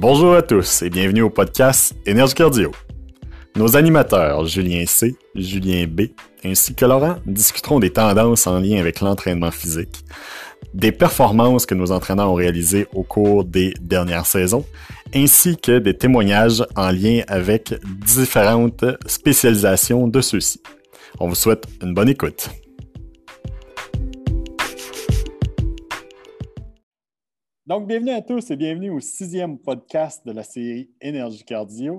Bonjour 0.00 0.36
à 0.36 0.42
tous 0.42 0.82
et 0.82 0.90
bienvenue 0.90 1.22
au 1.22 1.28
podcast 1.28 1.92
Énergie 2.06 2.34
Cardio. 2.34 2.70
Nos 3.56 3.76
animateurs 3.76 4.46
Julien 4.46 4.84
C, 4.86 5.16
Julien 5.34 5.88
B 5.88 6.02
ainsi 6.44 6.76
que 6.76 6.84
Laurent 6.84 7.16
discuteront 7.26 7.80
des 7.80 7.90
tendances 7.90 8.46
en 8.46 8.60
lien 8.60 8.78
avec 8.78 9.00
l'entraînement 9.00 9.50
physique, 9.50 10.04
des 10.72 10.92
performances 10.92 11.66
que 11.66 11.74
nos 11.74 11.90
entraîneurs 11.90 12.30
ont 12.30 12.34
réalisées 12.34 12.86
au 12.94 13.02
cours 13.02 13.44
des 13.44 13.74
dernières 13.80 14.26
saisons, 14.26 14.64
ainsi 15.12 15.56
que 15.56 15.80
des 15.80 15.94
témoignages 15.94 16.64
en 16.76 16.92
lien 16.92 17.22
avec 17.26 17.74
différentes 18.06 18.84
spécialisations 19.04 20.06
de 20.06 20.20
ceux-ci. 20.20 20.60
On 21.18 21.28
vous 21.28 21.34
souhaite 21.34 21.64
une 21.82 21.92
bonne 21.92 22.08
écoute. 22.08 22.50
Donc, 27.68 27.86
bienvenue 27.86 28.12
à 28.12 28.22
tous 28.22 28.50
et 28.50 28.56
bienvenue 28.56 28.88
au 28.88 28.98
sixième 28.98 29.58
podcast 29.58 30.26
de 30.26 30.32
la 30.32 30.42
série 30.42 30.90
Énergie 31.02 31.44
Cardio. 31.44 31.98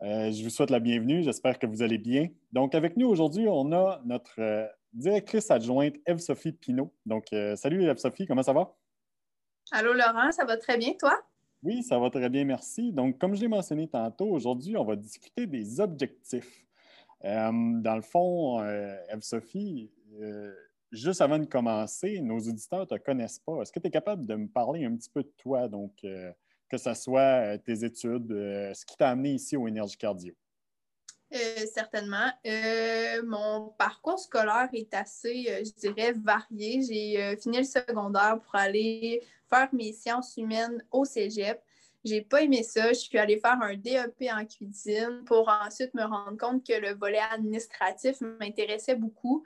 Euh, 0.00 0.32
je 0.32 0.42
vous 0.42 0.48
souhaite 0.48 0.70
la 0.70 0.80
bienvenue. 0.80 1.22
J'espère 1.22 1.58
que 1.58 1.66
vous 1.66 1.82
allez 1.82 1.98
bien. 1.98 2.28
Donc, 2.52 2.74
avec 2.74 2.96
nous 2.96 3.06
aujourd'hui, 3.06 3.46
on 3.46 3.70
a 3.70 4.00
notre 4.06 4.40
euh, 4.40 4.66
directrice 4.94 5.50
adjointe, 5.50 5.96
Eve-Sophie 6.06 6.52
Pinault. 6.52 6.94
Donc, 7.04 7.26
euh, 7.34 7.54
salut 7.54 7.84
Eve-Sophie, 7.84 8.26
comment 8.26 8.42
ça 8.42 8.54
va? 8.54 8.74
Allô 9.72 9.92
Laurent, 9.92 10.32
ça 10.32 10.46
va 10.46 10.56
très 10.56 10.78
bien, 10.78 10.94
toi? 10.98 11.20
Oui, 11.62 11.82
ça 11.82 11.98
va 11.98 12.08
très 12.08 12.30
bien, 12.30 12.46
merci. 12.46 12.90
Donc, 12.90 13.18
comme 13.18 13.34
je 13.34 13.42
l'ai 13.42 13.48
mentionné 13.48 13.88
tantôt, 13.88 14.30
aujourd'hui, 14.30 14.78
on 14.78 14.86
va 14.86 14.96
discuter 14.96 15.46
des 15.46 15.80
objectifs. 15.80 16.64
dans 17.22 17.94
le 17.94 18.00
fond, 18.00 18.64
Eve-Sophie, 19.10 19.90
juste 20.92 21.20
avant 21.20 21.38
de 21.38 21.44
commencer, 21.44 22.20
nos 22.20 22.38
auditeurs 22.38 22.80
ne 22.80 22.84
te 22.84 22.94
connaissent 22.96 23.38
pas. 23.38 23.62
Est-ce 23.62 23.72
que 23.72 23.78
tu 23.78 23.86
es 23.86 23.90
capable 23.90 24.26
de 24.26 24.34
me 24.34 24.48
parler 24.48 24.84
un 24.84 24.96
petit 24.96 25.10
peu 25.10 25.22
de 25.22 25.32
toi, 25.36 25.68
donc 25.68 25.92
euh, 26.04 26.32
que 26.68 26.76
ce 26.76 26.94
soit 26.94 27.20
euh, 27.54 27.58
tes 27.58 27.84
études, 27.84 28.32
euh, 28.32 28.74
ce 28.74 28.84
qui 28.84 28.96
t'a 28.96 29.10
amené 29.10 29.32
ici 29.32 29.56
au 29.56 29.66
Énergie 29.66 29.96
Cardio? 29.96 30.34
certainement. 31.72 32.28
mon 33.24 33.68
parcours 33.78 34.18
scolaire 34.18 34.68
est 34.72 34.92
assez, 34.92 35.44
je 35.64 35.70
dirais, 35.78 36.10
varié. 36.10 36.82
J'ai 36.82 37.36
fini 37.36 37.58
le 37.58 37.62
secondaire 37.64 38.40
pour 38.40 38.56
aller 38.56 39.22
faire 39.48 39.68
mes 39.72 39.92
sciences 39.92 40.36
humaines 40.36 40.84
au 40.90 41.04
cégep. 41.04 41.62
J'ai 42.04 42.22
pas 42.22 42.42
aimé 42.42 42.62
ça. 42.62 42.88
Je 42.88 42.98
suis 42.98 43.18
allée 43.18 43.38
faire 43.38 43.60
un 43.60 43.74
DEP 43.74 44.30
en 44.32 44.44
cuisine 44.46 45.22
pour 45.26 45.48
ensuite 45.48 45.92
me 45.94 46.02
rendre 46.02 46.38
compte 46.38 46.66
que 46.66 46.72
le 46.72 46.94
volet 46.94 47.20
administratif 47.30 48.20
m'intéressait 48.20 48.94
beaucoup. 48.94 49.44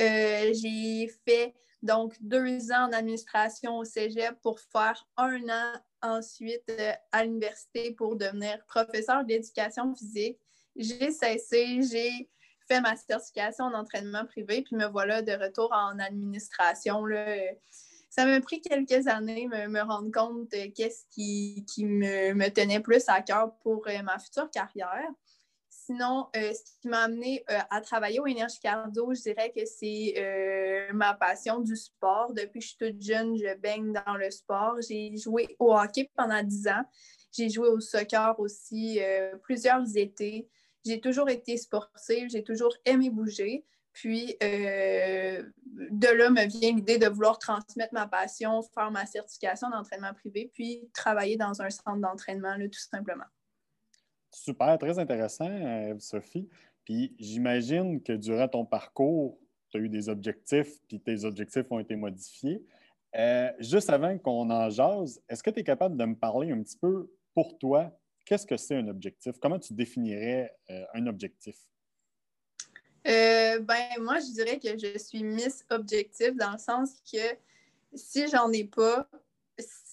Euh, 0.00 0.52
j'ai 0.52 1.10
fait 1.26 1.54
donc 1.82 2.14
deux 2.20 2.72
ans 2.72 2.88
en 2.88 2.92
administration 2.92 3.78
au 3.78 3.84
cégep 3.84 4.38
pour 4.42 4.60
faire 4.60 5.06
un 5.16 5.48
an 5.48 5.72
ensuite 6.02 6.70
euh, 6.70 6.92
à 7.12 7.24
l'université 7.24 7.92
pour 7.92 8.16
devenir 8.16 8.64
professeur 8.66 9.24
d'éducation 9.24 9.94
physique. 9.94 10.38
J'ai 10.76 11.10
cessé, 11.10 11.80
j'ai 11.90 12.28
fait 12.68 12.80
ma 12.80 12.96
certification 12.96 13.66
en 13.66 13.74
entraînement 13.74 14.24
privé, 14.26 14.62
puis 14.62 14.76
me 14.76 14.86
voilà 14.86 15.22
de 15.22 15.32
retour 15.32 15.72
en 15.72 15.98
administration. 15.98 17.04
Là 17.06 17.36
ça 18.14 18.26
m'a 18.26 18.40
pris 18.40 18.60
quelques 18.60 19.08
années 19.08 19.48
de 19.48 19.66
me, 19.66 19.82
rendre 19.82 20.12
compte 20.12 20.48
de 20.52 20.72
qu'est-ce 20.72 21.04
qui, 21.10 21.84
me, 21.84 22.48
tenait 22.48 22.78
plus 22.78 23.02
à 23.08 23.20
cœur 23.22 23.56
pour 23.64 23.88
euh, 23.88 24.02
ma 24.02 24.20
future 24.20 24.48
carrière. 24.50 25.10
Sinon, 25.68 26.28
euh, 26.36 26.52
ce 26.52 26.80
qui 26.80 26.88
m'a 26.88 27.00
amené 27.00 27.44
euh, 27.50 27.58
à 27.70 27.80
travailler 27.80 28.20
au 28.20 28.26
Énergie 28.26 28.60
Cardio, 28.60 29.12
je 29.14 29.20
dirais 29.20 29.52
que 29.54 29.64
c'est 29.66 30.14
ma 30.92 31.14
passion 31.14 31.58
du 31.58 31.74
sport. 31.74 32.32
Depuis 32.32 32.60
que 32.60 32.64
je 32.64 32.68
suis 32.68 32.78
toute 32.78 33.02
jeune, 33.02 33.36
je 33.36 33.52
baigne 33.56 33.92
dans 33.92 34.14
le 34.14 34.30
sport. 34.30 34.76
J'ai 34.88 35.16
joué 35.16 35.56
au 35.58 35.74
hockey 35.74 36.08
pendant 36.14 36.42
dix 36.44 36.68
ans. 36.68 36.84
J'ai 37.32 37.50
joué 37.50 37.66
au 37.66 37.80
soccer 37.80 38.38
aussi 38.38 39.00
plusieurs 39.42 39.84
étés. 39.96 40.48
J'ai 40.86 41.00
toujours 41.00 41.28
été 41.28 41.56
sportive, 41.56 42.28
j'ai 42.30 42.44
toujours 42.44 42.74
aimé 42.84 43.10
bouger. 43.10 43.64
Puis, 43.94 44.36
euh, 44.42 45.44
de 45.64 46.08
là 46.08 46.28
me 46.28 46.46
vient 46.46 46.72
l'idée 46.74 46.98
de 46.98 47.06
vouloir 47.06 47.38
transmettre 47.38 47.94
ma 47.94 48.08
passion, 48.08 48.60
faire 48.60 48.90
ma 48.90 49.06
certification 49.06 49.70
d'entraînement 49.70 50.12
privé, 50.12 50.50
puis 50.52 50.90
travailler 50.92 51.36
dans 51.36 51.62
un 51.62 51.70
centre 51.70 52.00
d'entraînement, 52.00 52.56
tout 52.58 52.80
simplement. 52.90 53.24
Super, 54.32 54.76
très 54.78 54.98
intéressant, 54.98 55.48
euh, 55.48 55.94
Sophie. 56.00 56.48
Puis, 56.84 57.14
j'imagine 57.20 58.02
que 58.02 58.12
durant 58.14 58.48
ton 58.48 58.66
parcours, 58.66 59.38
tu 59.70 59.78
as 59.78 59.80
eu 59.80 59.88
des 59.88 60.08
objectifs, 60.08 60.82
puis 60.88 61.00
tes 61.00 61.24
objectifs 61.24 61.70
ont 61.70 61.78
été 61.78 61.94
modifiés. 61.94 62.66
Euh, 63.16 63.52
juste 63.60 63.90
avant 63.90 64.18
qu'on 64.18 64.50
en 64.50 64.70
jase, 64.70 65.22
est-ce 65.28 65.40
que 65.40 65.50
tu 65.50 65.60
es 65.60 65.64
capable 65.64 65.96
de 65.96 66.04
me 66.04 66.16
parler 66.16 66.50
un 66.50 66.60
petit 66.64 66.76
peu 66.76 67.08
pour 67.32 67.56
toi, 67.58 67.96
qu'est-ce 68.24 68.44
que 68.44 68.56
c'est 68.56 68.74
un 68.74 68.88
objectif? 68.88 69.38
Comment 69.40 69.60
tu 69.60 69.72
définirais 69.72 70.52
un 70.94 71.06
objectif? 71.06 71.54
Euh, 73.06 73.58
ben, 73.60 73.86
moi, 74.00 74.18
je 74.18 74.32
dirais 74.32 74.58
que 74.58 74.78
je 74.78 74.98
suis 74.98 75.22
Miss 75.22 75.64
Objectif 75.70 76.34
dans 76.36 76.52
le 76.52 76.58
sens 76.58 77.02
que 77.10 77.36
si 77.94 78.26
j'en 78.28 78.50
ai 78.50 78.64
pas, 78.64 79.08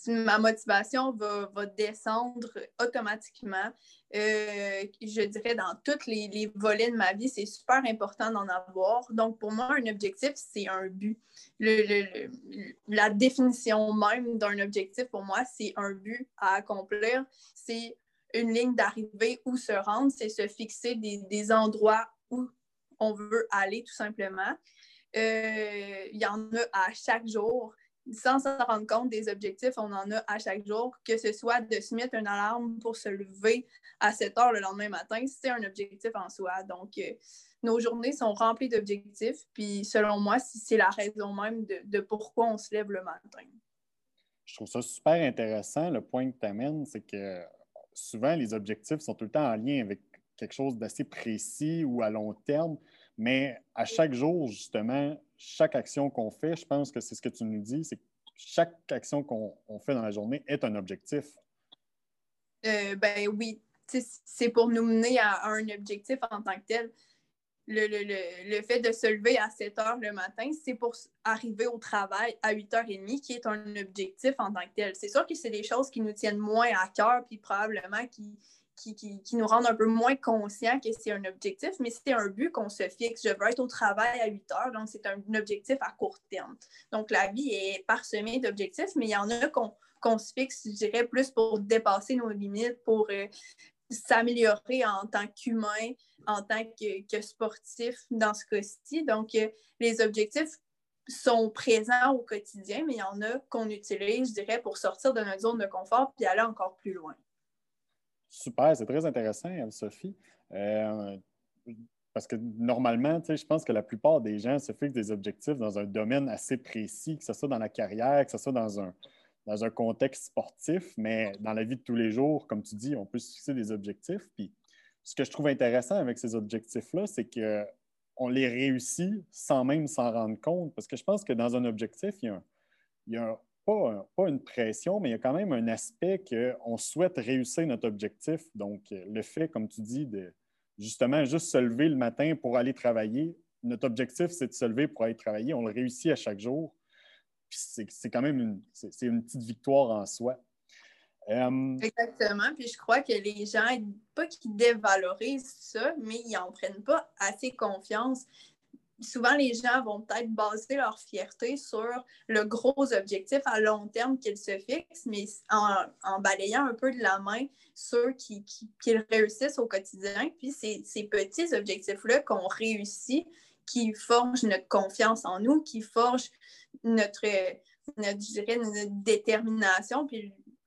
ma 0.08 0.40
motivation 0.40 1.12
va, 1.12 1.66
descendre 1.78 2.50
automatiquement. 2.82 3.72
Euh, 4.16 4.84
je 5.02 5.22
dirais 5.24 5.56
dans 5.56 5.76
tous 5.84 6.08
les, 6.08 6.52
volets 6.56 6.90
de 6.90 6.96
ma 6.96 7.14
vie, 7.14 7.30
c'est 7.30 7.46
super 7.46 7.82
important 7.86 8.32
d'en 8.32 8.48
avoir. 8.48 9.06
Donc, 9.12 9.38
pour 9.40 9.52
moi, 9.52 9.76
un 9.78 9.88
objectif, 9.88 10.32
c'est 10.36 10.68
un 10.68 10.88
but. 10.88 11.20
la 11.60 13.10
définition 13.10 13.94
même 13.94 14.38
d'un 14.38 14.58
objectif, 14.60 15.06
pour 15.06 15.24
moi, 15.24 15.44
c'est 15.54 15.74
un 15.76 15.92
but 15.92 16.28
à 16.38 16.56
accomplir. 16.56 17.26
C'est 17.54 17.98
une 18.34 18.54
ligne 18.54 18.76
d'arrivée 18.76 19.42
où 19.46 19.58
se 19.58 19.74
rendre, 19.74 20.12
c'est 20.12 20.30
se 20.30 20.48
fixer 20.48 20.96
des, 20.96 21.18
des 21.30 21.52
endroits 21.52 22.08
où 22.30 22.50
on 23.02 23.14
veut 23.14 23.48
aller 23.52 23.84
tout 23.84 23.94
simplement. 23.94 24.56
Euh, 25.18 26.06
il 26.14 26.20
y 26.22 26.26
en 26.26 26.42
a 26.54 26.62
à 26.72 26.94
chaque 26.94 27.28
jour. 27.28 27.74
Sans 28.12 28.40
s'en 28.40 28.58
rendre 28.58 28.88
compte 28.88 29.10
des 29.10 29.30
objectifs, 29.30 29.74
on 29.78 29.92
en 29.92 30.10
a 30.10 30.24
à 30.28 30.40
chaque 30.40 30.66
jour, 30.66 30.98
que 31.06 31.18
ce 31.18 31.32
soit 31.34 31.62
de 31.62 31.80
se 31.80 31.94
mettre 31.94 32.16
une 32.16 32.26
alarme 32.26 32.80
pour 32.80 32.96
se 32.96 33.10
lever 33.10 33.68
à 34.00 34.12
7 34.12 34.38
heures 34.40 34.52
le 34.52 34.60
lendemain 34.60 34.90
matin, 34.90 35.24
c'est 35.28 35.50
un 35.50 35.64
objectif 35.64 36.10
en 36.16 36.28
soi. 36.28 36.64
Donc, 36.64 36.98
euh, 36.98 37.14
nos 37.62 37.80
journées 37.80 38.12
sont 38.12 38.34
remplies 38.34 38.70
d'objectifs, 38.70 39.46
puis 39.54 39.86
selon 39.86 40.20
moi, 40.20 40.40
c'est 40.40 40.78
la 40.78 40.90
raison 40.90 41.32
même 41.32 41.64
de, 41.66 42.00
pourquoi 42.00 42.48
on 42.48 42.58
se 42.58 42.74
lève 42.74 42.92
le 42.92 43.04
matin. 43.04 43.46
Je 44.46 44.56
trouve 44.56 44.68
ça 44.68 44.82
super 44.82 45.14
intéressant. 45.14 45.92
Le 45.92 46.02
point 46.02 46.32
que 46.32 46.40
tu 46.40 46.46
amènes, 46.48 46.86
c'est 46.88 47.02
que 47.02 47.44
souvent, 47.94 48.36
les 48.36 48.56
objectifs 48.56 49.00
sont 49.00 49.14
tout 49.14 49.26
le 49.26 49.32
temps 49.32 49.46
en 49.46 49.56
lien 49.56 49.82
avec 49.82 50.02
quelque 50.42 50.54
chose 50.54 50.78
d'assez 50.78 51.04
précis 51.04 51.86
ou 51.86 52.02
à 52.02 52.10
long 52.10 52.34
terme. 52.34 52.78
Mais 53.18 53.56
à 53.76 53.86
chaque 53.86 54.14
jour, 54.14 54.48
justement, 54.48 55.16
chaque 55.38 55.76
action 55.76 56.10
qu'on 56.10 56.32
fait, 56.32 56.56
je 56.56 56.66
pense 56.66 56.92
que 56.92 57.00
c'est 57.00 57.14
ce 57.14 57.22
que 57.22 57.30
tu 57.30 57.44
nous 57.44 57.62
dis, 57.62 57.86
c'est 57.86 57.98
que 57.98 58.04
chaque 58.36 58.76
action 58.92 59.24
qu'on 59.24 59.80
fait 59.86 59.94
dans 59.94 60.02
la 60.02 60.10
journée 60.10 60.44
est 60.48 60.64
un 60.64 60.76
objectif. 60.76 61.26
Euh, 62.66 62.96
ben 62.96 63.28
oui, 63.28 63.62
c'est 63.88 64.50
pour 64.50 64.68
nous 64.68 64.84
mener 64.84 65.20
à, 65.20 65.46
un 65.46 65.68
objectif 65.70 66.18
en 66.32 66.42
tant 66.42 66.56
que 66.56 66.66
tel. 66.66 66.92
Le, 67.68 67.86
le, 67.88 68.62
fait 68.64 68.80
de 68.80 68.92
se 68.92 69.06
lever 69.08 69.38
à 69.38 69.50
7 69.50 69.78
heures 69.78 69.98
le 70.02 70.12
matin, 70.12 70.50
c'est 70.66 70.74
pour 70.74 70.96
arriver 71.24 71.68
au 71.68 71.78
travail 71.78 72.36
à 72.42 72.54
8h30 72.54 73.22
qui 73.22 73.34
est 73.34 73.46
un 73.46 73.76
objectif 73.76 74.34
en 74.40 74.52
tant 74.52 74.62
que 74.62 74.74
tel. 74.76 74.96
C'est 74.96 75.08
sûr 75.08 75.26
que 75.28 75.36
c'est 75.36 75.52
des 75.52 75.64
choses 75.64 75.92
qui 75.92 76.02
nous 76.02 76.12
tiennent 76.12 76.40
moins 76.40 76.70
à 76.84 76.88
cœur, 76.88 77.24
puis 77.28 77.38
probablement 77.38 78.08
qui, 78.08 78.36
qui, 78.82 79.22
nous 79.34 79.46
rendent 79.46 79.68
un 79.68 79.76
peu 79.76 79.86
moins 79.86 80.16
conscients 80.16 80.80
que 80.80 80.90
c'est 81.00 81.12
un 81.12 81.24
objectif, 81.26 81.72
mais 81.80 81.90
c'est 81.90 82.14
un 82.14 82.28
but 82.28 82.52
qu'on 82.52 82.70
se 82.70 82.88
fixe. 82.90 83.22
Je 83.24 83.30
veux 83.30 83.50
être 83.50 83.60
au 83.60 83.68
travail 83.68 84.20
à 84.22 84.28
8 84.28 84.52
heures, 84.52 84.72
donc 84.74 84.90
c'est 84.90 85.06
un, 85.06 85.22
objectif 85.36 85.78
à 85.82 85.92
court 85.92 86.20
terme. 86.30 86.58
Donc 86.92 87.12
la 87.12 87.28
vie 87.28 87.50
est 87.52 87.86
parsemée 87.88 88.40
d'objectifs, 88.40 88.96
mais 88.96 89.06
il 89.06 89.12
y 89.12 89.16
en 89.16 89.30
a 89.30 89.48
qu'on 89.48 90.18
se 90.18 90.34
fixe, 90.34 90.62
je 90.66 90.72
dirais, 90.72 91.06
plus 91.06 91.32
pour 91.32 91.60
dépasser 91.60 92.16
nos 92.16 92.30
limites, 92.30 92.84
pour 92.84 93.08
euh, 93.12 93.28
s'améliorer 93.90 94.86
en 94.86 95.06
tant 95.08 95.28
qu'humain, 95.28 95.94
en 96.28 96.42
tant 96.42 96.64
que, 96.64 97.22
sportif 97.22 97.96
dans 98.10 98.34
ce 98.34 98.46
cas-ci. 98.46 99.04
Donc, 99.04 99.36
euh, 99.36 99.50
les 99.80 100.02
objectifs 100.02 100.58
sont 101.08 101.50
présents 101.50 102.12
au 102.14 102.20
quotidien, 102.20 102.84
mais 102.86 102.94
il 102.94 103.00
y 103.00 103.04
en 103.04 103.22
a 103.22 103.40
qu'on 103.50 103.70
utilise, 103.70 104.30
je 104.30 104.42
dirais, 104.42 104.62
pour 104.62 104.78
sortir 104.78 105.14
de 105.14 105.22
notre 105.22 105.42
zone 105.42 105.58
de 105.58 105.66
confort 105.66 106.14
puis 106.16 106.26
aller 106.26 106.42
encore 106.42 106.78
plus 106.78 106.94
loin. 106.94 107.16
Super, 108.32 108.76
c'est 108.78 108.86
très 108.86 109.06
intéressant, 109.06 109.50
Sophie. 109.72 110.16
Euh, 110.54 111.18
parce 112.14 112.26
que 112.28 112.38
normalement, 112.38 113.22
je 113.28 113.46
pense 113.46 113.66
que 113.66 113.74
la 113.74 113.84
plupart 113.84 114.22
des 114.22 114.40
gens 114.40 114.58
se 114.58 114.72
fixent 114.72 114.94
des 114.94 115.12
objectifs 115.12 115.58
dans 115.58 115.78
un 115.78 115.84
domaine 115.84 116.30
assez 116.30 116.56
précis, 116.56 117.18
que 117.18 117.26
ce 117.26 117.34
soit 117.34 117.50
dans 117.50 117.58
la 117.58 117.68
carrière, 117.68 118.26
que 118.26 118.32
ce 118.32 118.38
soit 118.38 118.54
dans 118.54 118.80
un, 118.80 118.94
dans 119.46 119.66
un 119.66 119.70
contexte 119.70 120.28
sportif, 120.28 120.94
mais 120.98 121.34
dans 121.42 121.52
la 121.52 121.66
vie 121.66 121.76
de 121.76 121.82
tous 121.82 121.96
les 121.96 122.10
jours, 122.10 122.48
comme 122.48 122.64
tu 122.64 122.76
dis, 122.76 122.96
on 122.96 123.06
peut 123.06 123.20
se 123.20 123.34
fixer 123.34 123.54
des 123.54 123.70
objectifs. 123.70 124.30
Puis 124.38 124.54
ce 125.04 125.14
que 125.14 125.26
je 125.26 125.32
trouve 125.32 125.48
intéressant 125.48 125.96
avec 125.96 126.18
ces 126.18 126.34
objectifs-là, 126.34 127.08
c'est 127.08 127.30
qu'on 127.30 128.30
les 128.30 128.48
réussit 128.48 129.26
sans 129.30 129.66
même 129.66 129.88
s'en 129.88 130.10
rendre 130.10 130.40
compte. 130.40 130.74
Parce 130.74 130.88
que 130.88 130.96
je 130.96 131.04
pense 131.04 131.26
que 131.26 131.34
dans 131.34 131.58
un 131.58 131.66
objectif, 131.66 132.16
il 132.24 132.42
y 133.08 133.18
a 133.18 133.42
pas, 133.66 134.08
une 134.28 134.42
pression, 134.42 135.00
mais 135.00 135.10
il 135.10 135.12
y 135.12 135.16
a 135.16 135.20
quand 135.20 135.34
même 135.34 135.54
un 135.54 135.68
aspect 135.68 136.24
qu'on 136.28 136.78
souhaite 136.78 137.18
réussir 137.18 137.66
notre 137.68 137.88
objectif. 137.88 138.42
Donc, 138.56 138.82
le 138.92 139.22
fait, 139.22 139.48
comme 139.48 139.68
tu 139.68 139.82
dis, 139.82 140.06
de 140.06 140.34
justement 140.78 141.24
juste 141.26 141.48
se 141.52 141.58
lever 141.58 141.90
le 141.90 141.96
matin 141.96 142.36
pour 142.36 142.58
aller 142.58 142.74
travailler, 142.74 143.36
notre 143.64 143.88
objectif, 143.88 144.28
c'est 144.32 144.48
de 144.48 144.54
se 144.54 144.66
lever 144.66 144.88
pour 144.88 145.04
aller 145.04 145.16
travailler. 145.16 145.54
On 145.54 145.66
le 145.66 145.74
réussit 145.74 146.12
à 146.12 146.16
chaque 146.16 146.40
jour. 146.40 146.76
C'est 147.50 148.10
quand 148.10 148.22
même 148.22 148.40
une, 148.40 148.62
une 149.02 149.24
petite 149.24 149.44
victoire 149.44 149.92
en 149.92 150.06
soi. 150.06 150.42
Euh, 151.30 151.78
Exactement. 151.80 152.54
Puis 152.58 152.68
je 152.68 152.78
crois 152.78 153.02
que 153.02 153.14
les 153.14 153.46
gens, 153.46 153.78
pas 154.16 154.26
qu'ils 154.26 154.56
dévalorisent 154.56 155.54
ça, 155.60 155.94
mais 156.02 156.22
ils 156.26 156.32
n'en 156.32 156.52
prennent 156.52 156.84
pas 156.84 157.12
assez 157.20 157.52
confiance. 157.52 158.26
Souvent, 159.02 159.36
les 159.36 159.54
gens 159.54 159.84
vont 159.84 160.02
peut-être 160.02 160.30
baser 160.30 160.76
leur 160.76 161.00
fierté 161.00 161.58
sur 161.58 161.90
le 162.28 162.44
gros 162.44 162.94
objectif 162.94 163.40
à 163.46 163.60
long 163.60 163.88
terme 163.88 164.20
qu'ils 164.20 164.38
se 164.38 164.58
fixent, 164.58 165.06
mais 165.06 165.26
en, 165.50 166.20
balayant 166.20 166.66
un 166.66 166.74
peu 166.74 166.92
de 166.92 167.00
la 167.00 167.20
main 167.20 167.46
ceux 167.74 168.14
qui, 168.14 168.46
réussissent 169.10 169.60
au 169.60 169.66
quotidien. 169.66 170.30
Puis 170.38 170.52
ces, 170.52 170.84
ces 170.86 171.04
petits 171.04 171.54
objectifs-là 171.54 172.20
qu'on 172.20 172.48
réussit, 172.48 173.28
qui 173.66 173.94
forgent 173.94 174.44
notre 174.44 174.68
confiance 174.68 175.26
en 175.26 175.40
nous, 175.40 175.62
qui 175.62 175.82
forgent 175.82 176.32
notre, 176.84 177.26
notre, 177.98 179.04
détermination, 179.04 180.08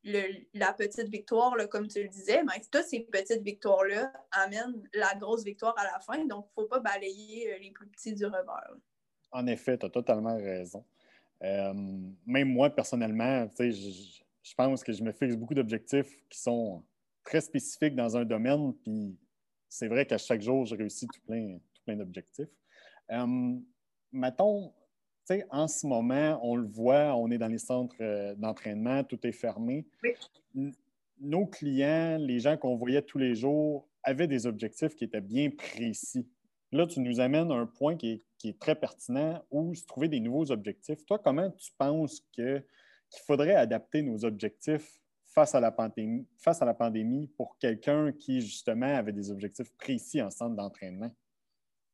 la 0.05 0.73
petite 0.75 1.09
victoire, 1.09 1.57
comme 1.71 1.89
tu 1.89 2.03
le 2.03 2.09
disais, 2.09 2.43
mais 2.45 2.61
toutes 2.71 2.85
ces 2.85 3.01
petites 3.01 3.43
victoires-là 3.43 4.13
amènent 4.33 4.87
la 4.93 5.15
grosse 5.15 5.45
victoire 5.45 5.75
à 5.79 5.85
la 5.85 5.99
fin. 6.01 6.25
Donc, 6.27 6.47
il 6.57 6.61
ne 6.61 6.63
faut 6.63 6.69
pas 6.69 6.81
balayer 6.81 7.53
euh, 7.53 7.59
les 7.59 7.71
plus 7.71 7.87
petits 7.87 8.15
du 8.15 8.27
revers. 8.27 8.75
En 9.33 9.47
effet, 9.47 9.79
tu 9.79 9.87
as 9.87 9.91
totalement 9.91 10.37
raison. 10.37 10.85
Euh, 11.43 11.73
même 12.27 12.49
moi, 12.49 12.71
personnellement, 12.71 13.49
je, 13.59 14.23
je 14.43 14.55
pense 14.55 14.85
que 14.85 14.93
je 14.93 15.03
me 15.03 15.13
fixe 15.13 15.37
beaucoup 15.37 15.55
d'objectifs 15.55 16.15
qui 16.29 16.39
sont 16.39 16.85
très 17.25 17.41
spécifiques 17.41 17.97
dans 17.97 18.17
un 18.17 18.25
domaine. 18.25 18.75
Puis 18.75 19.17
c'est 19.69 19.89
vrai 19.89 20.07
qu'à 20.07 20.19
chaque 20.19 20.43
jour, 20.43 20.67
je 20.67 20.77
réussis 20.77 21.09
tout 21.09 21.21
plein, 21.27 21.59
tout 21.75 21.83
plein 21.85 21.97
d'objectifs. 21.97 22.49
Euh, 23.11 23.57
mettons, 24.13 24.73
en 25.51 25.69
ce 25.69 25.87
moment, 25.87 26.39
on 26.43 26.57
le 26.57 26.67
voit, 26.67 27.15
on 27.17 27.31
est 27.31 27.39
dans 27.39 27.49
les 27.49 27.59
centres 27.59 27.97
euh, 28.01 28.35
d'entraînement, 28.37 29.05
tout 29.05 29.19
est 29.27 29.33
fermé. 29.33 29.87
Nos 31.21 31.47
clients, 31.47 32.19
les 32.19 32.41
gens 32.41 32.57
qu'on 32.57 32.77
voyait 32.77 33.03
tous 33.03 33.19
les 33.19 33.35
jours, 33.35 33.89
avaient 34.03 34.27
des 34.27 34.47
objectifs 34.47 34.95
qui 34.95 35.05
étaient 35.05 35.21
bien 35.21 35.51
précis. 35.51 36.29
Là, 36.73 36.87
tu 36.87 37.01
nous 37.01 37.21
amènes 37.21 37.51
un 37.51 37.67
point 37.67 37.97
qui 37.97 38.23
est, 38.45 38.59
très 38.59 38.75
pertinent 38.75 39.43
où 39.51 39.75
se 39.75 39.87
trouver 39.87 40.07
des 40.07 40.21
nouveaux 40.21 40.51
objectifs. 40.51 41.03
Toi, 41.07 41.19
comment 41.19 41.51
tu 41.53 41.73
penses 41.79 42.21
qu'il 42.31 42.63
faudrait 43.27 43.55
adapter 43.55 44.03
nos 44.03 44.23
objectifs 44.27 45.01
face 45.25 45.55
à 45.55 45.61
la 45.61 45.73
pandémie, 45.73 46.27
face 46.37 46.61
à 46.61 46.67
la 46.67 46.75
pandémie 46.75 47.29
pour 47.39 47.57
quelqu'un 47.57 48.13
qui, 48.13 48.43
justement, 48.43 48.95
avait 48.95 49.13
des 49.13 49.31
objectifs 49.31 49.73
précis 49.79 50.21
en 50.21 50.29
centre 50.29 50.57
d'entraînement? 50.57 51.11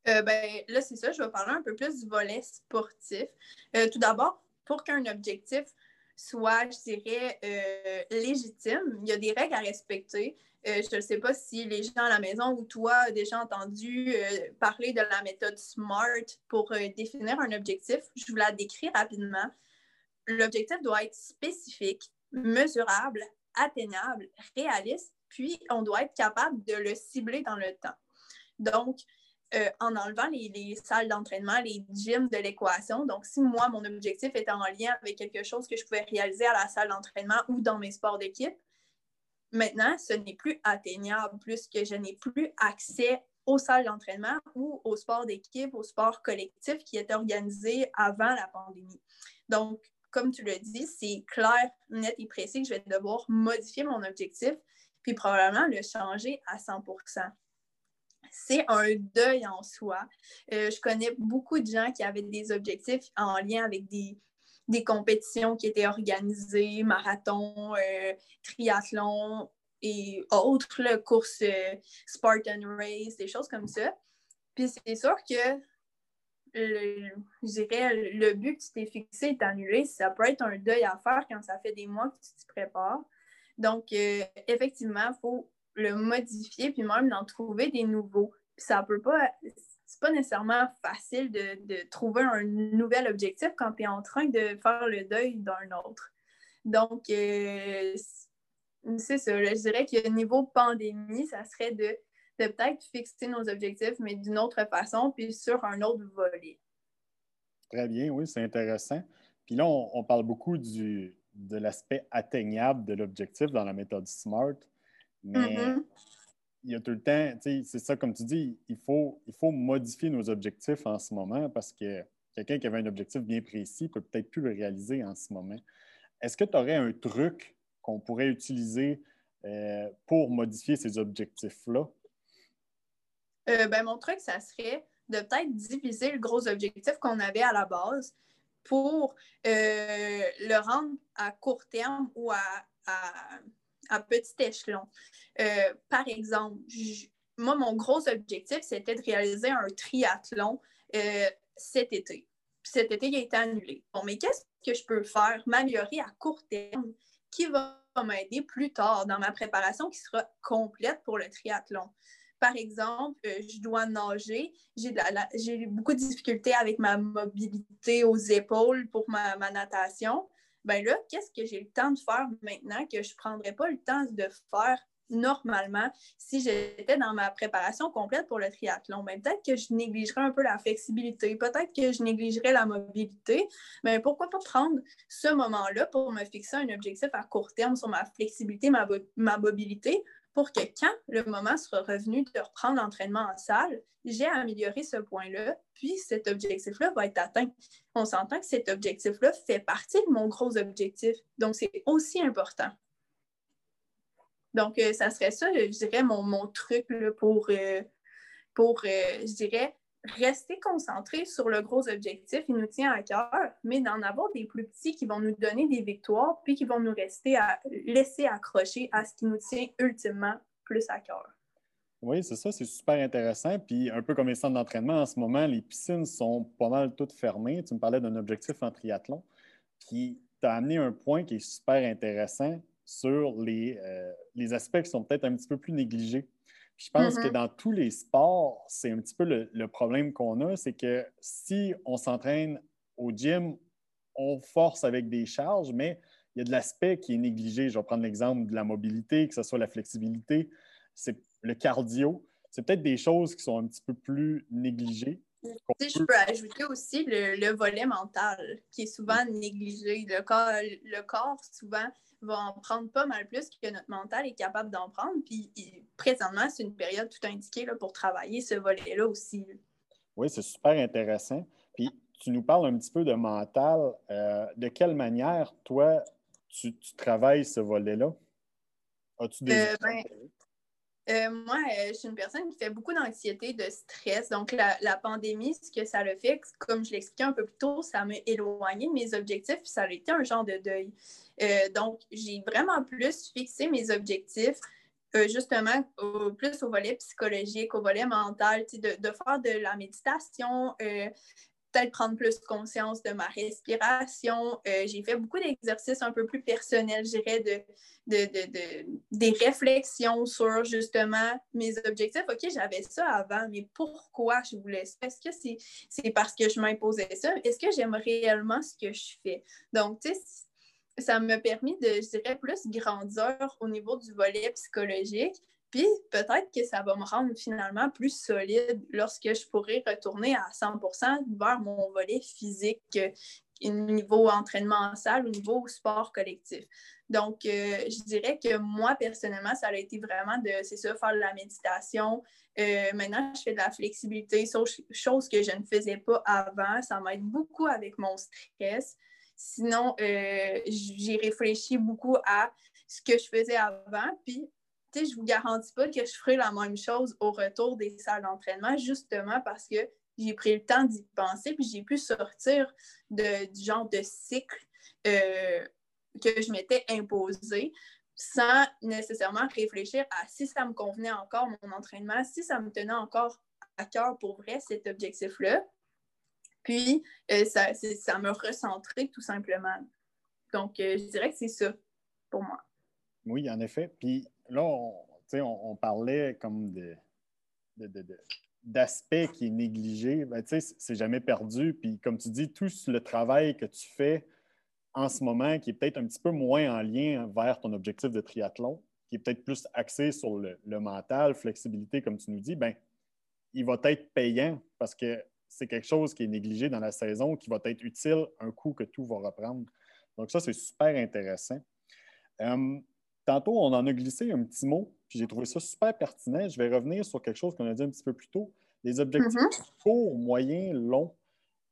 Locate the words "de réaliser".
148.95-149.51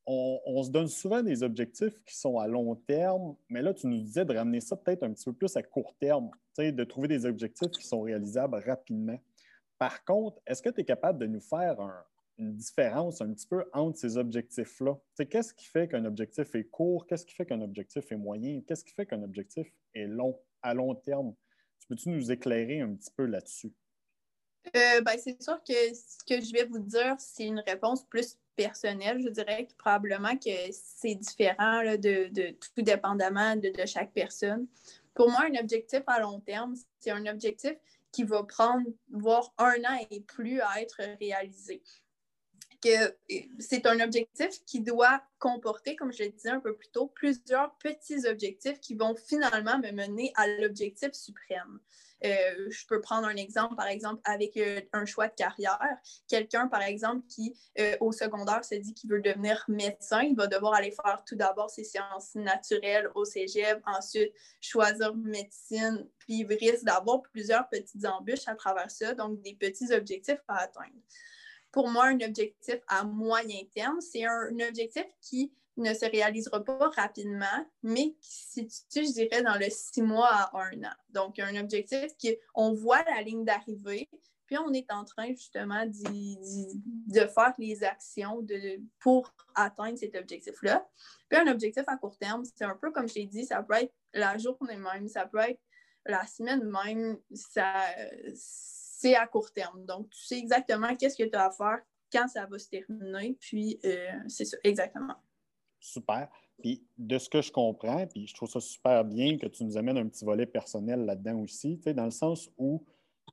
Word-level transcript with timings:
On, 0.06 0.62
se 0.62 0.70
donne 0.70 0.86
souvent 0.86 1.20
des 1.20 1.42
objectifs 1.42 2.00
qui 2.04 2.16
sont 2.16 2.38
à 2.38 2.46
long 2.46 2.76
terme, 2.76 3.34
mais 3.48 3.60
là, 3.60 3.74
tu 3.74 3.88
nous 3.88 3.98
disais 3.98 4.24
de 4.24 4.32
ramener 4.36 4.60
ça 4.60 4.76
peut-être 4.76 5.02
un 5.02 5.12
petit 5.12 5.24
peu 5.24 5.32
plus 5.32 5.56
à 5.56 5.64
court 5.64 5.96
terme, 5.98 6.30
de 6.58 6.84
trouver 6.84 7.08
des 7.08 7.26
objectifs 7.26 7.72
qui 7.72 7.84
sont 7.84 8.02
réalisables 8.02 8.62
rapidement. 8.64 9.18
Par 9.78 10.04
contre, 10.04 10.40
est-ce 10.46 10.62
que 10.62 10.70
tu 10.70 10.82
es 10.82 10.84
capable 10.84 11.18
de 11.18 11.26
nous 11.26 11.40
faire 11.40 11.76
une 12.38 12.54
différence 12.54 13.20
un 13.20 13.32
petit 13.32 13.48
peu 13.48 13.64
entre 13.72 13.98
ces 13.98 14.16
objectifs-là? 14.16 14.96
Qu'est-ce 15.28 15.52
qui 15.52 15.66
fait 15.66 15.88
qu'un 15.88 16.04
objectif 16.04 16.54
est 16.54 16.70
court? 16.70 17.04
Qu'est-ce 17.08 17.26
qui 17.26 17.34
fait 17.34 17.46
qu'un 17.46 17.62
objectif 17.62 18.12
est 18.12 18.16
moyen? 18.16 18.60
Qu'est-ce 18.64 18.84
qui 18.84 18.94
fait 18.94 19.06
qu'un 19.06 19.24
objectif 19.24 19.66
est 19.92 20.06
long? 20.06 20.38
à 20.62 20.74
long 20.74 20.94
terme? 20.94 21.34
Tu 21.88 21.94
peux-tu 21.94 22.10
nous 22.10 22.30
éclairer 22.30 22.82
un 22.82 22.94
petit 22.94 23.10
peu 23.16 23.24
là-dessus? 23.24 23.72
Euh, 24.76 25.00
ben, 25.00 25.18
c'est 25.18 25.42
sûr 25.42 25.58
que 25.66 25.72
ce 25.72 26.18
que 26.28 26.44
je 26.44 26.52
vais 26.52 26.66
vous 26.66 26.80
dire, 26.80 27.14
c'est 27.18 27.46
une 27.46 27.60
réponse 27.60 28.04
plus 28.04 28.36
personnelle. 28.56 29.22
Je 29.22 29.30
dirais 29.30 29.64
que 29.64 29.72
probablement 29.78 30.36
que 30.36 30.50
c'est 30.70 31.14
différent 31.14 31.82
de, 31.84 32.50
tout 32.50 32.82
dépendamment 32.82 33.56
de, 33.56 33.72
chaque 33.86 34.12
personne. 34.12 34.66
Pour 35.14 35.30
moi, 35.30 35.46
un 35.50 35.58
objectif 35.58 36.02
à 36.06 36.20
long 36.20 36.40
terme, 36.40 36.74
c'est 37.00 37.10
un 37.10 37.24
objectif 37.24 37.72
qui 38.12 38.24
va 38.24 38.42
prendre, 38.42 38.86
voire 39.10 39.54
un 39.56 39.82
an 39.84 40.06
et 40.10 40.20
plus 40.20 40.60
à 40.60 40.82
être 40.82 41.00
réalisé. 41.18 41.82
Que 42.80 43.16
c'est 43.58 43.86
un 43.86 44.00
objectif 44.00 44.64
qui 44.66 44.80
doit 44.80 45.22
comporter, 45.38 45.96
comme 45.96 46.12
je 46.12 46.24
le 46.24 46.30
disais 46.30 46.50
un 46.50 46.60
peu 46.60 46.74
plus 46.74 46.88
tôt, 46.88 47.08
plusieurs 47.14 47.76
petits 47.78 48.26
objectifs 48.26 48.80
qui 48.80 48.94
vont 48.94 49.14
finalement 49.14 49.78
me 49.78 49.90
mener 49.90 50.32
à 50.36 50.46
l'objectif 50.46 51.12
suprême. 51.12 51.80
Euh, 52.24 52.68
je 52.70 52.86
peux 52.86 53.00
prendre 53.00 53.26
un 53.28 53.36
exemple, 53.36 53.76
par 53.76 53.86
exemple, 53.86 54.20
avec 54.24 54.56
euh, 54.56 54.80
un 54.92 55.04
choix 55.04 55.28
de 55.28 55.34
carrière. 55.34 55.78
Quelqu'un, 56.26 56.66
par 56.66 56.82
exemple, 56.82 57.24
qui 57.28 57.56
euh, 57.78 57.96
au 58.00 58.10
secondaire 58.12 58.64
se 58.64 58.74
dit 58.74 58.92
qu'il 58.92 59.10
veut 59.10 59.20
devenir 59.20 59.64
médecin, 59.68 60.22
il 60.22 60.34
va 60.34 60.48
devoir 60.48 60.74
aller 60.74 60.90
faire 60.90 61.22
tout 61.26 61.36
d'abord 61.36 61.70
ses 61.70 61.84
sciences 61.84 62.34
naturelles 62.34 63.08
au 63.14 63.24
cégep, 63.24 63.80
ensuite 63.86 64.32
choisir 64.60 65.14
médecine, 65.14 66.08
puis 66.18 66.40
il 66.40 66.46
risque 66.46 66.84
d'avoir 66.84 67.22
plusieurs 67.22 67.68
petites 67.68 68.04
embûches 68.04 68.48
à 68.48 68.56
travers 68.56 68.90
ça, 68.90 69.14
donc 69.14 69.40
des 69.42 69.54
petits 69.54 69.92
objectifs 69.92 70.42
à 70.48 70.62
atteindre 70.62 70.96
pour 71.78 71.90
moi, 71.90 72.06
un 72.06 72.20
objectif 72.22 72.80
à 72.88 73.04
moyen 73.04 73.60
terme, 73.72 74.00
c'est 74.00 74.24
un, 74.24 74.50
objectif 74.68 75.04
qui 75.20 75.52
ne 75.76 75.94
se 75.94 76.06
réalisera 76.06 76.64
pas 76.64 76.88
rapidement, 76.88 77.46
mais 77.84 78.16
qui 78.20 78.32
se 78.32 78.68
situe, 78.68 79.06
je 79.06 79.12
dirais, 79.12 79.44
dans 79.44 79.54
le 79.54 79.66
six 79.70 80.02
mois 80.02 80.26
à 80.26 80.50
un 80.60 80.82
an. 80.82 80.94
Donc, 81.10 81.38
un 81.38 81.54
objectif 81.54 82.10
qu'on 82.52 82.72
voit 82.72 83.04
la 83.04 83.22
ligne 83.22 83.44
d'arrivée, 83.44 84.10
puis 84.46 84.58
on 84.58 84.72
est 84.72 84.90
en 84.90 85.04
train 85.04 85.28
justement 85.28 85.86
de 85.86 87.20
faire 87.20 87.54
les 87.58 87.84
actions 87.84 88.42
de, 88.42 88.80
pour 88.98 89.32
atteindre 89.54 89.98
cet 89.98 90.16
objectif-là. 90.16 90.84
Puis 91.28 91.38
un 91.38 91.46
objectif 91.46 91.84
à 91.86 91.96
court 91.96 92.18
terme, 92.18 92.42
c'est 92.44 92.64
un 92.64 92.74
peu 92.74 92.90
comme 92.90 93.08
je 93.08 93.14
l'ai 93.14 93.26
dit, 93.26 93.44
ça 93.44 93.62
peut 93.62 93.74
être 93.74 93.94
la 94.14 94.36
journée 94.36 94.78
même, 94.78 95.06
ça 95.06 95.26
peut 95.26 95.38
être 95.38 95.60
la 96.06 96.26
semaine 96.26 96.64
même, 96.64 97.18
ça, 97.32 97.72
c'est 98.98 99.14
à 99.14 99.28
court 99.28 99.52
terme. 99.52 99.84
Donc, 99.84 100.10
tu 100.10 100.24
sais 100.24 100.38
exactement 100.38 100.94
qu'est-ce 100.96 101.16
que 101.16 101.28
tu 101.28 101.36
as 101.36 101.46
à 101.46 101.50
faire 101.50 101.78
quand 102.12 102.26
ça 102.26 102.46
va 102.46 102.58
se 102.58 102.68
terminer, 102.68 103.36
puis 103.38 103.78
euh, 103.84 104.10
c'est 104.26 104.44
ça, 104.44 104.56
exactement. 104.64 105.14
Super. 105.78 106.28
Puis 106.60 106.84
de 106.96 107.16
ce 107.18 107.28
que 107.28 107.40
je 107.40 107.52
comprends, 107.52 108.06
puis 108.08 108.26
je 108.26 108.34
trouve 108.34 108.50
ça 108.50 108.60
super 108.60 109.04
bien 109.04 109.38
que 109.38 109.46
tu 109.46 109.62
nous 109.62 109.76
amènes 109.76 109.98
un 109.98 110.08
petit 110.08 110.24
volet 110.24 110.46
personnel 110.46 111.04
là-dedans 111.04 111.38
aussi, 111.40 111.76
dans 111.76 112.06
le 112.06 112.10
sens 112.10 112.50
où 112.58 112.84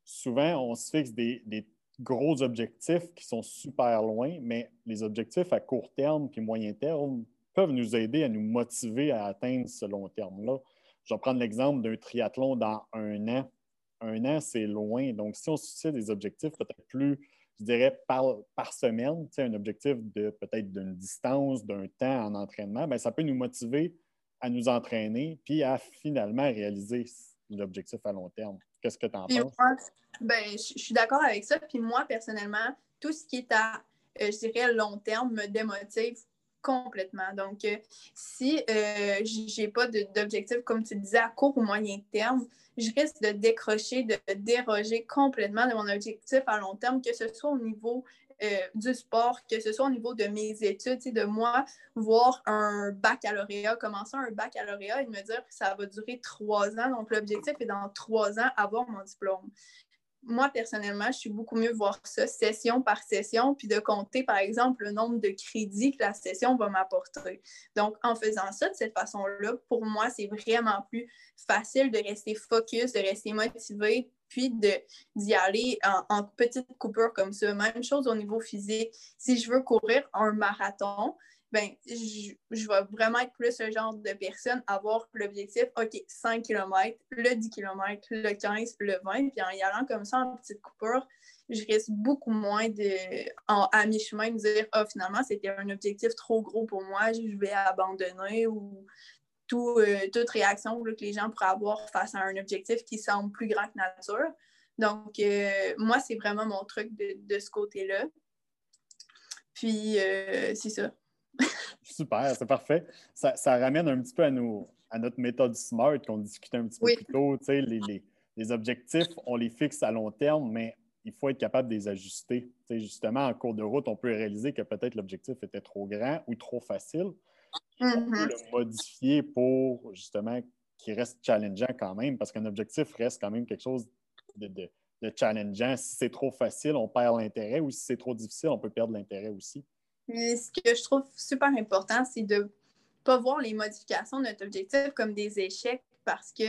souvent 0.04 0.70
on 0.70 0.76
se 0.76 0.92
fixe 0.92 1.14
des, 1.14 1.68
gros 2.02 2.42
objectifs 2.44 3.14
qui 3.16 3.26
sont 3.26 3.42
super 3.42 4.02
loin, 4.04 4.38
mais 4.42 4.70
les 4.86 5.02
objectifs 5.02 5.54
à 5.54 5.62
court 5.62 5.90
terme 5.96 6.30
puis 6.30 6.42
moyen 6.42 6.74
terme 6.74 7.24
peuvent 7.54 7.72
nous 7.72 7.96
aider 7.96 8.26
à 8.26 8.30
nous 8.30 8.42
motiver 8.42 9.12
à 9.12 9.28
atteindre 9.28 9.70
ce 9.70 9.86
long 9.86 10.10
terme-là. 10.10 10.60
Je 11.06 11.14
vais 11.14 11.20
prendre 11.20 11.40
l'exemple 11.40 11.82
d'un 11.82 11.96
triathlon 11.96 12.58
dans 12.58 12.84
un 12.92 13.28
an. 13.30 13.50
Un 14.02 14.24
an, 14.26 14.40
c'est 14.40 14.68
loin. 14.68 15.14
Donc, 15.14 15.36
si 15.36 15.50
on 15.50 15.58
se 15.58 15.80
fixe 15.80 15.94
des 15.94 16.10
objectifs 16.10 16.52
peut-être 16.58 16.86
plus 16.88 17.20
je 17.60 17.66
dirais, 17.66 18.02
par, 18.08 18.38
par 18.56 18.74
semaine, 18.74 19.28
un 19.38 19.54
objectif 19.54 19.96
de 19.98 20.30
peut-être 20.30 20.72
d'une 20.72 20.96
distance, 20.96 21.66
d'un 21.66 21.88
temps 21.98 22.26
en 22.26 22.36
entraînement, 22.36 22.88
bien, 22.88 22.98
ça 22.98 23.12
peut 23.12 23.22
nous 23.22 23.36
motiver 23.36 23.96
à 24.42 24.50
nous 24.50 24.68
entraîner 24.68 25.40
puis 25.46 25.64
à 25.64 25.78
finalement 25.78 26.44
réaliser 26.44 27.06
l'objectif 27.50 28.00
à 28.06 28.12
long 28.12 28.30
terme. 28.30 28.58
Qu'est-ce 28.82 28.98
que 28.98 29.08
tu 29.08 29.18
en 29.18 29.28
penses? 29.28 29.92
ben, 30.22 30.44
je 30.52 30.58
suis 30.58 30.94
d'accord 30.94 31.24
avec 31.24 31.44
ça. 31.44 31.60
Puis 31.60 31.80
moi, 31.80 32.06
personnellement, 32.08 32.76
tout 33.00 33.12
ce 33.12 33.26
qui 33.26 33.38
est 33.38 33.52
à, 33.52 33.84
euh, 34.22 34.32
je 34.32 34.50
dirais, 34.50 34.74
long 34.74 34.98
terme 34.98 35.34
me 35.34 35.48
démotive 35.48 36.18
complètement. 36.66 37.32
Donc, 37.38 37.64
euh, 37.64 37.78
si 38.16 38.58
euh, 38.70 39.18
je 39.24 39.62
n'ai 39.62 39.68
pas 39.68 39.88
d'objectif, 39.88 40.64
comme 40.64 40.84
tu 40.84 40.96
disais, 40.96 41.20
à 41.20 41.30
court 41.30 41.56
ou 41.58 41.62
moyen 41.62 42.00
terme, 42.12 42.48
je 42.76 42.90
risque 42.98 43.22
de 43.22 43.30
décrocher, 43.30 44.04
de 44.04 44.18
déroger 44.34 45.06
complètement 45.06 45.68
de 45.68 45.76
mon 45.76 45.88
objectif 45.88 46.42
à 46.48 46.58
long 46.58 46.76
terme, 46.76 47.02
que 47.02 47.14
ce 47.14 47.28
soit 47.28 47.52
au 47.52 47.60
niveau 47.60 48.04
euh, 48.44 48.48
du 48.74 48.94
sport, 48.96 49.40
que 49.50 49.60
ce 49.60 49.72
soit 49.72 49.86
au 49.86 49.92
niveau 49.92 50.16
de 50.16 50.26
mes 50.26 50.58
études, 50.64 51.14
de 51.14 51.24
moi, 51.24 51.66
voir 51.94 52.42
un 52.48 52.92
baccalauréat, 52.92 53.76
commencer 53.76 54.18
un 54.18 54.32
baccalauréat 54.32 55.04
et 55.04 55.08
me 55.08 55.22
dire 55.22 55.46
que 55.46 55.54
ça 55.54 55.76
va 55.76 55.86
durer 55.86 56.20
trois 56.20 56.70
ans. 56.80 56.90
Donc, 56.90 57.12
l'objectif 57.12 57.54
est 57.60 57.66
dans 57.66 57.90
trois 57.90 58.40
ans 58.40 58.50
avoir 58.58 58.90
mon 58.90 59.04
diplôme 59.04 59.52
moi, 60.26 60.50
personnellement, 60.50 61.08
je 61.08 61.20
suis 61.20 61.30
beaucoup 61.30 61.56
mieux 61.56 61.72
voir 61.72 62.00
ça 62.04 62.28
session 62.28 62.82
par 62.82 63.02
session, 63.04 63.56
puis 63.56 63.68
de 63.68 63.80
compter, 63.80 64.24
par 64.24 64.38
exemple, 64.38 64.86
le 64.86 64.92
nombre 64.92 65.20
de 65.20 65.30
crédits 65.30 65.92
que 65.92 66.04
la 66.04 66.14
session 66.14 66.56
va 66.58 66.70
m'apporter. 66.70 67.42
Donc, 67.76 67.96
en 68.04 68.16
faisant 68.16 68.52
ça 68.52 68.70
de 68.70 68.76
cette 68.76 68.98
façon-là, 68.98 69.54
pour 69.70 69.86
moi, 69.86 70.10
c'est 70.10 70.28
vraiment 70.28 70.86
plus 70.90 71.08
facile 71.48 71.92
de 71.92 72.00
rester 72.00 72.36
focus, 72.36 72.92
de 72.92 73.00
rester 73.00 73.34
motivé, 73.34 74.10
puis 74.28 74.52
d'y 75.16 75.34
aller 75.36 75.78
en, 75.84 76.04
en 76.10 76.24
petite 76.24 76.68
coupure 76.78 77.14
comme 77.14 77.32
ça. 77.32 77.54
Même 77.54 77.84
chose 77.84 78.08
au 78.08 78.16
niveau 78.16 78.40
physique. 78.40 78.94
Si 79.18 79.38
je 79.38 79.52
veux 79.52 79.62
courir 79.62 80.10
un 80.14 80.34
marathon, 80.34 81.16
ben, 81.56 81.70
je, 81.88 82.68
vais 82.68 82.82
vraiment 82.92 83.20
être 83.20 83.32
plus 83.32 83.56
ce 83.56 83.72
genre 83.72 83.94
de 83.94 84.12
personne, 84.12 84.62
avoir 84.68 85.08
l'objectif, 85.14 85.64
OK, 85.78 86.04
5 86.06 86.44
km, 86.44 86.98
le 87.12 87.34
10 87.34 87.50
km, 87.50 88.08
le 88.12 88.34
15, 88.34 88.76
le 88.80 89.00
20, 89.02 89.30
puis 89.30 89.42
en 89.42 89.50
y 89.52 89.62
allant 89.62 89.86
comme 89.86 90.04
ça 90.04 90.18
en 90.18 90.36
petite 90.36 90.62
coupure, 90.62 91.08
je 91.48 91.64
risque 91.66 91.92
beaucoup 91.92 92.32
moins 92.32 92.68
de, 92.68 92.92
à 93.48 93.86
mi-chemin, 93.86 94.32
de 94.32 94.38
dire, 94.38 94.66
ah, 94.74 94.86
finalement, 94.86 95.24
c'était 95.24 95.48
un 95.48 95.70
objectif 95.70 96.14
trop 96.16 96.42
gros 96.42 96.66
pour 96.66 96.84
moi, 96.84 97.14
je 97.14 97.38
vais 97.38 97.54
abandonner 97.54 98.48
ou 98.48 98.86
tout, 99.48 99.78
euh, 99.78 100.10
toute 100.12 100.30
réaction 100.32 100.84
que 100.84 100.90
les 101.00 101.14
gens 101.14 101.30
pourraient 101.30 101.52
avoir 101.52 101.90
face 101.90 102.16
à 102.16 102.20
un 102.20 102.36
objectif 102.36 102.84
qui 102.84 102.98
semble 102.98 103.32
plus 103.32 103.48
grand 103.48 103.68
que 103.68 103.78
nature. 103.78 104.34
Donc, 104.78 105.20
euh, 105.20 105.74
moi, 105.78 106.02
c'est 106.02 106.16
vraiment 106.16 106.46
mon 106.46 106.66
truc 106.66 106.90
de, 106.98 107.40
ce 107.40 107.50
côté-là. 107.50 108.08
Puis, 109.54 109.98
euh, 110.00 110.54
c'est 110.54 110.70
ça. 110.70 110.92
Super, 111.84 112.36
c'est 112.36 112.46
parfait. 112.46 112.86
Ça, 113.14 113.34
ramène 113.58 113.88
un 113.88 114.02
petit 114.02 114.14
peu 114.14 114.24
à, 114.24 114.32
à 114.90 115.00
notre 115.00 115.20
méthode 115.20 115.56
SMART 115.56 116.00
qu'on 116.06 116.18
discutait 116.18 116.58
un 116.58 116.68
petit 116.68 116.80
peu 116.80 116.94
plus 116.96 117.06
tôt. 117.06 117.38
Les, 117.48 118.02
les, 118.38 118.52
objectifs, 118.52 119.08
on 119.26 119.36
les 119.36 119.50
fixe 119.50 119.82
à 119.84 119.92
long 119.92 120.12
terme, 120.12 120.52
mais 120.52 120.76
il 121.06 121.14
faut 121.14 121.30
être 121.30 121.38
capable 121.38 121.70
de 121.70 121.76
les 121.76 121.88
ajuster. 121.88 122.50
justement, 122.70 123.28
en 123.28 123.34
cours 123.34 123.54
de 123.54 123.64
route, 123.64 123.88
on 123.88 123.96
peut 123.96 124.10
réaliser 124.10 124.52
que 124.52 124.62
peut-être 124.62 124.96
l'objectif 124.96 125.38
était 125.44 125.62
trop 125.62 125.86
grand 125.86 126.22
ou 126.28 126.36
trop 126.36 126.60
facile. 126.60 127.12
On 127.80 127.92
peut 127.92 128.00
mm-hmm. 128.00 128.28
le 128.28 128.52
modifier 128.52 129.24
pour 129.24 129.94
justement 129.94 130.42
qu'il 130.78 130.94
reste 130.96 131.20
challengeant 131.22 131.74
quand 131.80 131.96
même, 131.96 132.18
parce 132.18 132.32
qu'un 132.32 132.46
objectif 132.46 132.94
reste 132.96 133.22
quand 133.22 133.32
même 133.32 133.46
quelque 133.46 133.62
chose 133.62 133.88
de, 134.36 134.48
de 135.02 135.14
challengeant. 135.16 135.78
Si 135.78 135.96
c'est 135.96 136.10
trop 136.10 136.32
facile, 136.32 136.76
on 136.76 136.88
perd 136.88 137.20
l'intérêt, 137.20 137.60
ou 137.60 137.70
si 137.72 137.80
c'est 137.80 137.98
trop 137.98 138.14
difficile, 138.14 138.50
on 138.50 138.58
peut 138.58 138.70
perdre 138.70 138.94
l'intérêt 138.94 139.30
aussi. 139.30 139.64
Mais 140.08 140.36
ce 140.36 140.52
que 140.52 140.76
je 140.76 140.84
trouve 140.84 141.04
super 141.16 141.50
important, 141.50 142.06
c'est 142.06 142.24
de 142.24 142.36
ne 142.36 142.50
pas 143.04 143.18
voir 143.18 143.40
les 143.40 143.54
modifications 143.54 144.20
de 144.20 144.26
notre 144.26 144.46
objectif 144.46 144.92
comme 144.96 145.14
des 145.14 145.40
échecs 145.40 145.84
parce 146.04 146.32
que 146.32 146.44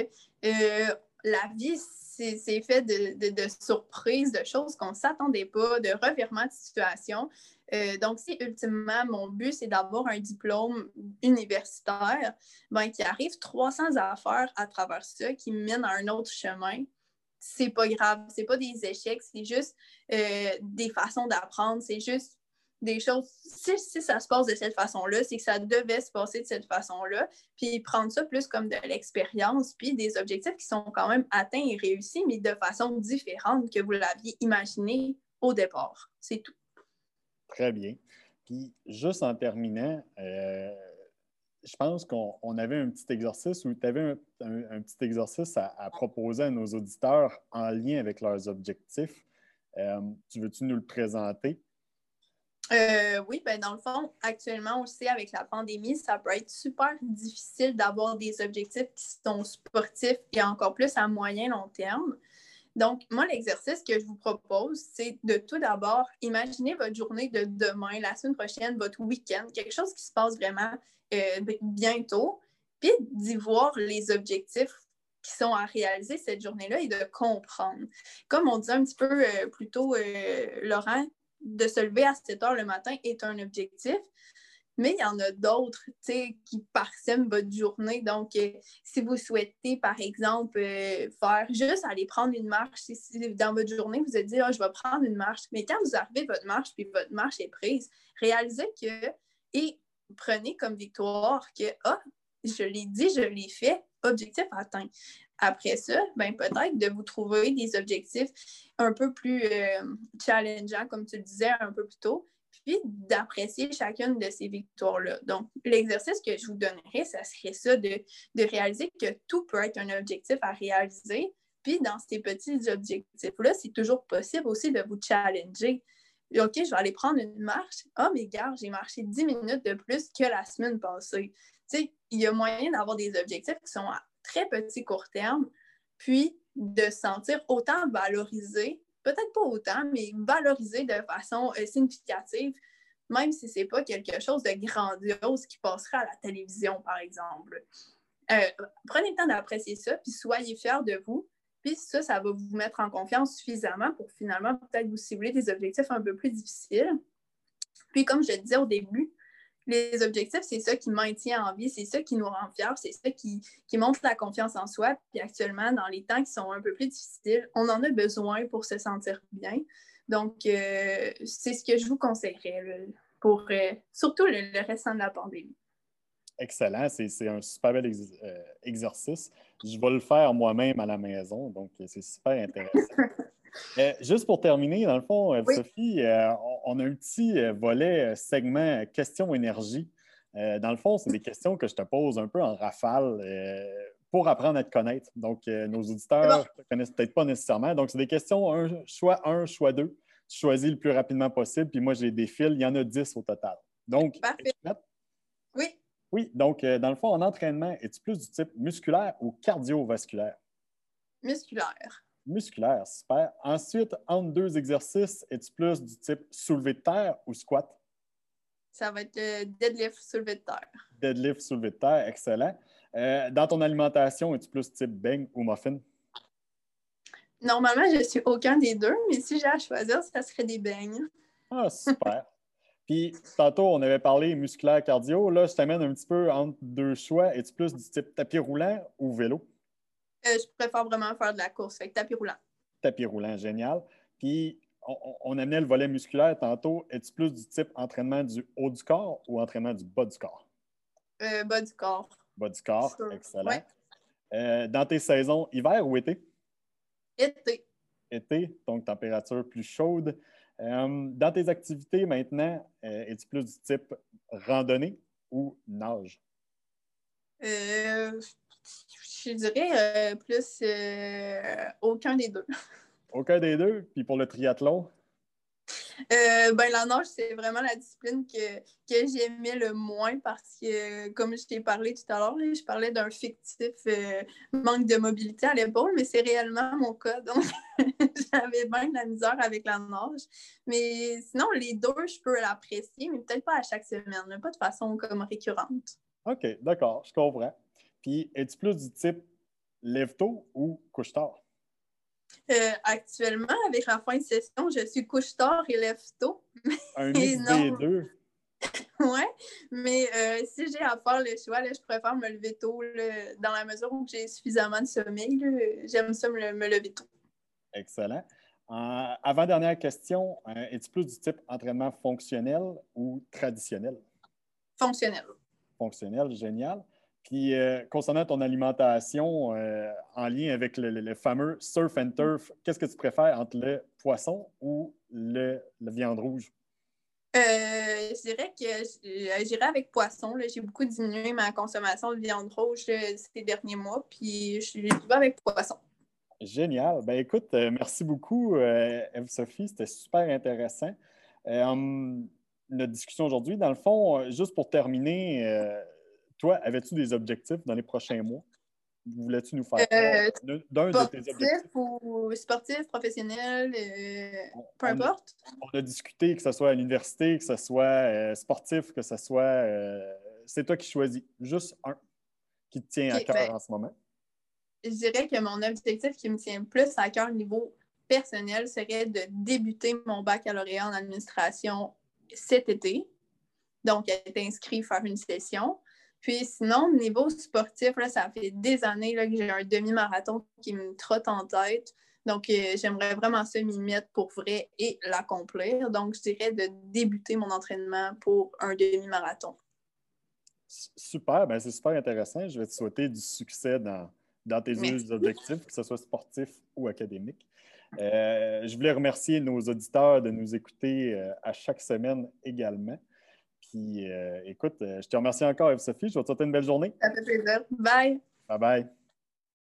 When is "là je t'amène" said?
235.29-235.83